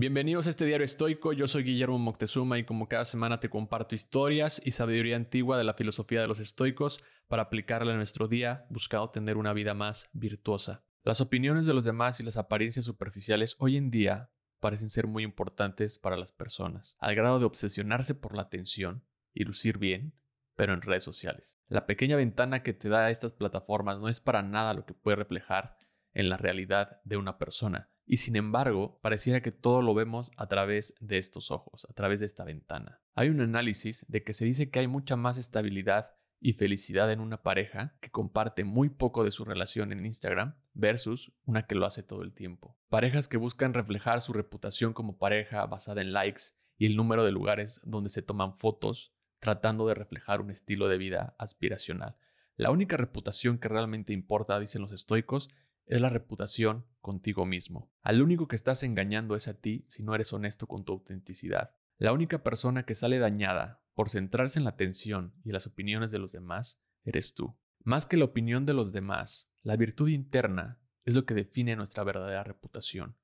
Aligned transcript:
Bienvenidos 0.00 0.46
a 0.46 0.50
este 0.50 0.64
diario 0.64 0.86
estoico, 0.86 1.34
yo 1.34 1.46
soy 1.46 1.62
Guillermo 1.62 1.98
Moctezuma 1.98 2.56
y 2.56 2.64
como 2.64 2.88
cada 2.88 3.04
semana 3.04 3.38
te 3.38 3.50
comparto 3.50 3.94
historias 3.94 4.58
y 4.64 4.70
sabiduría 4.70 5.14
antigua 5.14 5.58
de 5.58 5.64
la 5.64 5.74
filosofía 5.74 6.22
de 6.22 6.26
los 6.26 6.40
estoicos 6.40 7.04
para 7.28 7.42
aplicarla 7.42 7.90
en 7.90 7.98
nuestro 7.98 8.26
día, 8.26 8.64
buscando 8.70 9.10
tener 9.10 9.36
una 9.36 9.52
vida 9.52 9.74
más 9.74 10.08
virtuosa. 10.14 10.86
Las 11.04 11.20
opiniones 11.20 11.66
de 11.66 11.74
los 11.74 11.84
demás 11.84 12.18
y 12.18 12.22
las 12.22 12.38
apariencias 12.38 12.86
superficiales 12.86 13.56
hoy 13.58 13.76
en 13.76 13.90
día 13.90 14.30
parecen 14.58 14.88
ser 14.88 15.06
muy 15.06 15.22
importantes 15.22 15.98
para 15.98 16.16
las 16.16 16.32
personas, 16.32 16.96
al 16.98 17.14
grado 17.14 17.38
de 17.38 17.44
obsesionarse 17.44 18.14
por 18.14 18.34
la 18.34 18.40
atención 18.40 19.04
y 19.34 19.44
lucir 19.44 19.76
bien, 19.76 20.14
pero 20.56 20.72
en 20.72 20.80
redes 20.80 21.04
sociales. 21.04 21.58
La 21.68 21.84
pequeña 21.84 22.16
ventana 22.16 22.62
que 22.62 22.72
te 22.72 22.88
da 22.88 23.10
estas 23.10 23.34
plataformas 23.34 23.98
no 23.98 24.08
es 24.08 24.18
para 24.18 24.40
nada 24.40 24.72
lo 24.72 24.86
que 24.86 24.94
puede 24.94 25.16
reflejar 25.16 25.76
en 26.14 26.30
la 26.30 26.38
realidad 26.38 27.02
de 27.04 27.18
una 27.18 27.36
persona. 27.36 27.90
Y 28.12 28.16
sin 28.16 28.34
embargo, 28.34 28.98
pareciera 29.02 29.40
que 29.40 29.52
todo 29.52 29.82
lo 29.82 29.94
vemos 29.94 30.32
a 30.36 30.48
través 30.48 30.96
de 30.98 31.16
estos 31.16 31.52
ojos, 31.52 31.86
a 31.88 31.92
través 31.92 32.18
de 32.18 32.26
esta 32.26 32.42
ventana. 32.42 33.00
Hay 33.14 33.28
un 33.28 33.40
análisis 33.40 34.04
de 34.08 34.24
que 34.24 34.32
se 34.32 34.44
dice 34.44 34.68
que 34.68 34.80
hay 34.80 34.88
mucha 34.88 35.14
más 35.14 35.38
estabilidad 35.38 36.10
y 36.40 36.54
felicidad 36.54 37.12
en 37.12 37.20
una 37.20 37.44
pareja 37.44 37.96
que 38.00 38.10
comparte 38.10 38.64
muy 38.64 38.88
poco 38.88 39.22
de 39.22 39.30
su 39.30 39.44
relación 39.44 39.92
en 39.92 40.04
Instagram 40.04 40.56
versus 40.74 41.30
una 41.44 41.68
que 41.68 41.76
lo 41.76 41.86
hace 41.86 42.02
todo 42.02 42.22
el 42.22 42.32
tiempo. 42.32 42.76
Parejas 42.88 43.28
que 43.28 43.36
buscan 43.36 43.74
reflejar 43.74 44.20
su 44.20 44.32
reputación 44.32 44.92
como 44.92 45.16
pareja 45.16 45.64
basada 45.66 46.00
en 46.00 46.12
likes 46.12 46.42
y 46.78 46.86
el 46.86 46.96
número 46.96 47.24
de 47.24 47.30
lugares 47.30 47.80
donde 47.84 48.10
se 48.10 48.22
toman 48.22 48.58
fotos 48.58 49.14
tratando 49.38 49.86
de 49.86 49.94
reflejar 49.94 50.40
un 50.40 50.50
estilo 50.50 50.88
de 50.88 50.98
vida 50.98 51.36
aspiracional. 51.38 52.16
La 52.56 52.72
única 52.72 52.96
reputación 52.96 53.58
que 53.58 53.68
realmente 53.68 54.12
importa, 54.12 54.58
dicen 54.58 54.82
los 54.82 54.90
estoicos, 54.90 55.48
es 55.86 56.00
la 56.00 56.08
reputación 56.08 56.86
contigo 57.00 57.46
mismo. 57.46 57.90
Al 58.02 58.22
único 58.22 58.48
que 58.48 58.56
estás 58.56 58.82
engañando 58.82 59.34
es 59.34 59.48
a 59.48 59.60
ti 59.60 59.84
si 59.88 60.02
no 60.02 60.14
eres 60.14 60.32
honesto 60.32 60.66
con 60.66 60.84
tu 60.84 60.92
autenticidad. 60.92 61.74
La 61.98 62.12
única 62.12 62.42
persona 62.42 62.84
que 62.84 62.94
sale 62.94 63.18
dañada 63.18 63.82
por 63.94 64.08
centrarse 64.08 64.58
en 64.58 64.64
la 64.64 64.70
atención 64.70 65.34
y 65.44 65.52
las 65.52 65.66
opiniones 65.66 66.10
de 66.10 66.18
los 66.18 66.32
demás 66.32 66.80
eres 67.04 67.34
tú. 67.34 67.56
Más 67.82 68.06
que 68.06 68.16
la 68.16 68.26
opinión 68.26 68.66
de 68.66 68.74
los 68.74 68.92
demás, 68.92 69.52
la 69.62 69.76
virtud 69.76 70.08
interna 70.08 70.80
es 71.04 71.14
lo 71.14 71.24
que 71.24 71.34
define 71.34 71.76
nuestra 71.76 72.04
verdadera 72.04 72.44
reputación. 72.44 73.16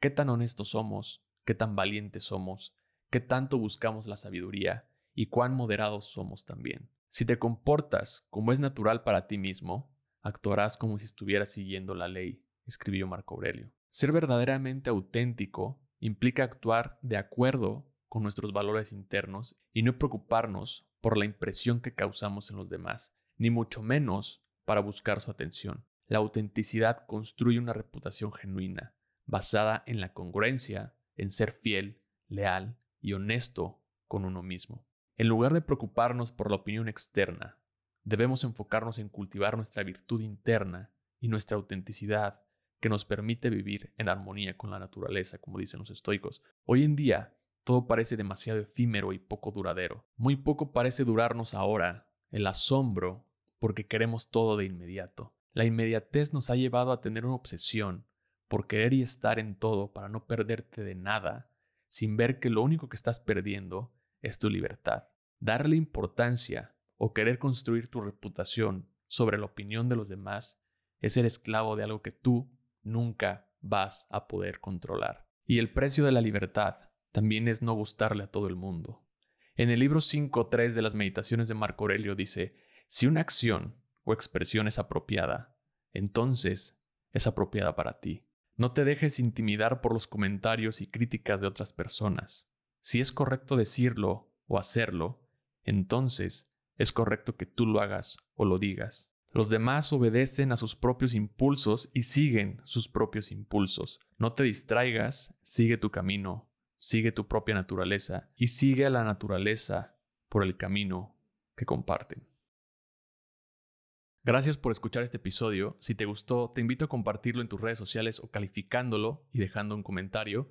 ¿Qué 0.00 0.10
tan 0.10 0.28
honestos 0.28 0.68
somos? 0.68 1.24
¿Qué 1.44 1.54
tan 1.54 1.76
valientes 1.76 2.24
somos? 2.24 2.74
¿Qué 3.10 3.20
tanto 3.20 3.58
buscamos 3.58 4.06
la 4.06 4.16
sabiduría? 4.16 4.88
¿Y 5.14 5.26
cuán 5.26 5.54
moderados 5.54 6.06
somos 6.06 6.44
también? 6.44 6.90
Si 7.08 7.24
te 7.24 7.38
comportas 7.38 8.26
como 8.30 8.52
es 8.52 8.60
natural 8.60 9.02
para 9.02 9.26
ti 9.26 9.38
mismo, 9.38 9.90
actuarás 10.22 10.76
como 10.76 10.98
si 10.98 11.04
estuvieras 11.04 11.50
siguiendo 11.50 11.94
la 11.94 12.08
ley, 12.08 12.40
escribió 12.66 13.06
Marco 13.06 13.34
Aurelio. 13.34 13.72
Ser 13.90 14.12
verdaderamente 14.12 14.90
auténtico 14.90 15.80
implica 16.00 16.44
actuar 16.44 16.98
de 17.02 17.16
acuerdo 17.16 17.90
con 18.08 18.22
nuestros 18.22 18.52
valores 18.52 18.92
internos 18.92 19.56
y 19.72 19.82
no 19.82 19.98
preocuparnos 19.98 20.88
por 21.00 21.16
la 21.16 21.24
impresión 21.24 21.80
que 21.80 21.94
causamos 21.94 22.50
en 22.50 22.56
los 22.56 22.68
demás, 22.68 23.16
ni 23.36 23.50
mucho 23.50 23.82
menos 23.82 24.44
para 24.64 24.80
buscar 24.80 25.20
su 25.20 25.30
atención. 25.30 25.84
La 26.06 26.18
autenticidad 26.18 27.06
construye 27.06 27.58
una 27.58 27.72
reputación 27.72 28.32
genuina, 28.32 28.94
basada 29.26 29.82
en 29.86 30.00
la 30.00 30.12
congruencia, 30.12 30.94
en 31.16 31.30
ser 31.30 31.52
fiel, 31.52 32.00
leal 32.28 32.78
y 33.00 33.12
honesto 33.12 33.82
con 34.06 34.24
uno 34.24 34.42
mismo. 34.42 34.86
En 35.16 35.28
lugar 35.28 35.52
de 35.52 35.60
preocuparnos 35.60 36.32
por 36.32 36.50
la 36.50 36.56
opinión 36.56 36.88
externa, 36.88 37.58
debemos 38.04 38.44
enfocarnos 38.44 38.98
en 38.98 39.08
cultivar 39.08 39.56
nuestra 39.56 39.82
virtud 39.82 40.20
interna 40.20 40.90
y 41.20 41.28
nuestra 41.28 41.56
autenticidad 41.56 42.42
que 42.80 42.88
nos 42.88 43.04
permite 43.04 43.50
vivir 43.50 43.92
en 43.96 44.08
armonía 44.08 44.56
con 44.56 44.70
la 44.70 44.78
naturaleza, 44.78 45.38
como 45.38 45.58
dicen 45.58 45.80
los 45.80 45.90
estoicos. 45.90 46.42
Hoy 46.64 46.84
en 46.84 46.96
día, 46.96 47.34
todo 47.64 47.86
parece 47.86 48.16
demasiado 48.16 48.60
efímero 48.60 49.12
y 49.12 49.18
poco 49.18 49.50
duradero. 49.50 50.06
Muy 50.16 50.36
poco 50.36 50.72
parece 50.72 51.04
durarnos 51.04 51.54
ahora, 51.54 52.06
el 52.30 52.46
asombro, 52.46 53.26
porque 53.58 53.86
queremos 53.86 54.30
todo 54.30 54.56
de 54.56 54.64
inmediato. 54.64 55.34
La 55.52 55.64
inmediatez 55.64 56.32
nos 56.32 56.50
ha 56.50 56.56
llevado 56.56 56.92
a 56.92 57.00
tener 57.00 57.26
una 57.26 57.34
obsesión 57.34 58.06
por 58.46 58.66
querer 58.66 58.94
y 58.94 59.02
estar 59.02 59.38
en 59.38 59.56
todo 59.56 59.92
para 59.92 60.08
no 60.08 60.26
perderte 60.26 60.84
de 60.84 60.94
nada, 60.94 61.50
sin 61.88 62.16
ver 62.16 62.38
que 62.38 62.50
lo 62.50 62.62
único 62.62 62.88
que 62.88 62.96
estás 62.96 63.20
perdiendo 63.20 63.92
es 64.22 64.38
tu 64.38 64.48
libertad. 64.48 65.08
Darle 65.40 65.76
importancia 65.76 66.74
o 66.98 67.14
querer 67.14 67.38
construir 67.38 67.88
tu 67.88 68.00
reputación 68.00 68.88
sobre 69.06 69.38
la 69.38 69.46
opinión 69.46 69.88
de 69.88 69.96
los 69.96 70.08
demás 70.08 70.62
es 71.00 71.14
ser 71.14 71.24
esclavo 71.24 71.76
de 71.76 71.84
algo 71.84 72.02
que 72.02 72.12
tú 72.12 72.50
nunca 72.82 73.50
vas 73.60 74.06
a 74.10 74.28
poder 74.28 74.60
controlar. 74.60 75.26
Y 75.46 75.58
el 75.58 75.72
precio 75.72 76.04
de 76.04 76.12
la 76.12 76.20
libertad 76.20 76.80
también 77.12 77.48
es 77.48 77.62
no 77.62 77.72
gustarle 77.72 78.24
a 78.24 78.30
todo 78.30 78.48
el 78.48 78.56
mundo. 78.56 79.04
En 79.54 79.70
el 79.70 79.80
libro 79.80 80.00
5.3 80.00 80.74
de 80.74 80.82
las 80.82 80.94
meditaciones 80.94 81.48
de 81.48 81.54
Marco 81.54 81.84
Aurelio 81.84 82.14
dice, 82.14 82.56
si 82.88 83.06
una 83.06 83.20
acción 83.20 83.76
o 84.04 84.12
expresión 84.12 84.68
es 84.68 84.78
apropiada, 84.78 85.56
entonces 85.92 86.78
es 87.12 87.26
apropiada 87.26 87.74
para 87.74 88.00
ti. 88.00 88.24
No 88.56 88.72
te 88.72 88.84
dejes 88.84 89.20
intimidar 89.20 89.80
por 89.80 89.92
los 89.92 90.06
comentarios 90.06 90.80
y 90.80 90.88
críticas 90.88 91.40
de 91.40 91.46
otras 91.46 91.72
personas. 91.72 92.48
Si 92.80 93.00
es 93.00 93.12
correcto 93.12 93.56
decirlo 93.56 94.32
o 94.46 94.58
hacerlo, 94.58 95.20
entonces 95.62 96.47
es 96.78 96.92
correcto 96.92 97.36
que 97.36 97.44
tú 97.44 97.66
lo 97.66 97.80
hagas 97.80 98.16
o 98.34 98.44
lo 98.44 98.58
digas. 98.58 99.10
Los 99.32 99.50
demás 99.50 99.92
obedecen 99.92 100.52
a 100.52 100.56
sus 100.56 100.74
propios 100.74 101.14
impulsos 101.14 101.90
y 101.92 102.04
siguen 102.04 102.62
sus 102.64 102.88
propios 102.88 103.30
impulsos. 103.30 104.00
No 104.16 104.32
te 104.32 104.44
distraigas, 104.44 105.38
sigue 105.42 105.76
tu 105.76 105.90
camino, 105.90 106.48
sigue 106.76 107.12
tu 107.12 107.28
propia 107.28 107.54
naturaleza 107.54 108.30
y 108.36 108.48
sigue 108.48 108.86
a 108.86 108.90
la 108.90 109.04
naturaleza 109.04 109.96
por 110.30 110.42
el 110.42 110.56
camino 110.56 111.14
que 111.56 111.66
comparten. 111.66 112.26
Gracias 114.24 114.56
por 114.56 114.72
escuchar 114.72 115.02
este 115.02 115.16
episodio. 115.16 115.76
Si 115.80 115.94
te 115.94 116.04
gustó, 116.04 116.50
te 116.54 116.60
invito 116.60 116.84
a 116.84 116.88
compartirlo 116.88 117.42
en 117.42 117.48
tus 117.48 117.60
redes 117.60 117.78
sociales 117.78 118.20
o 118.20 118.30
calificándolo 118.30 119.26
y 119.32 119.38
dejando 119.38 119.74
un 119.74 119.82
comentario. 119.82 120.50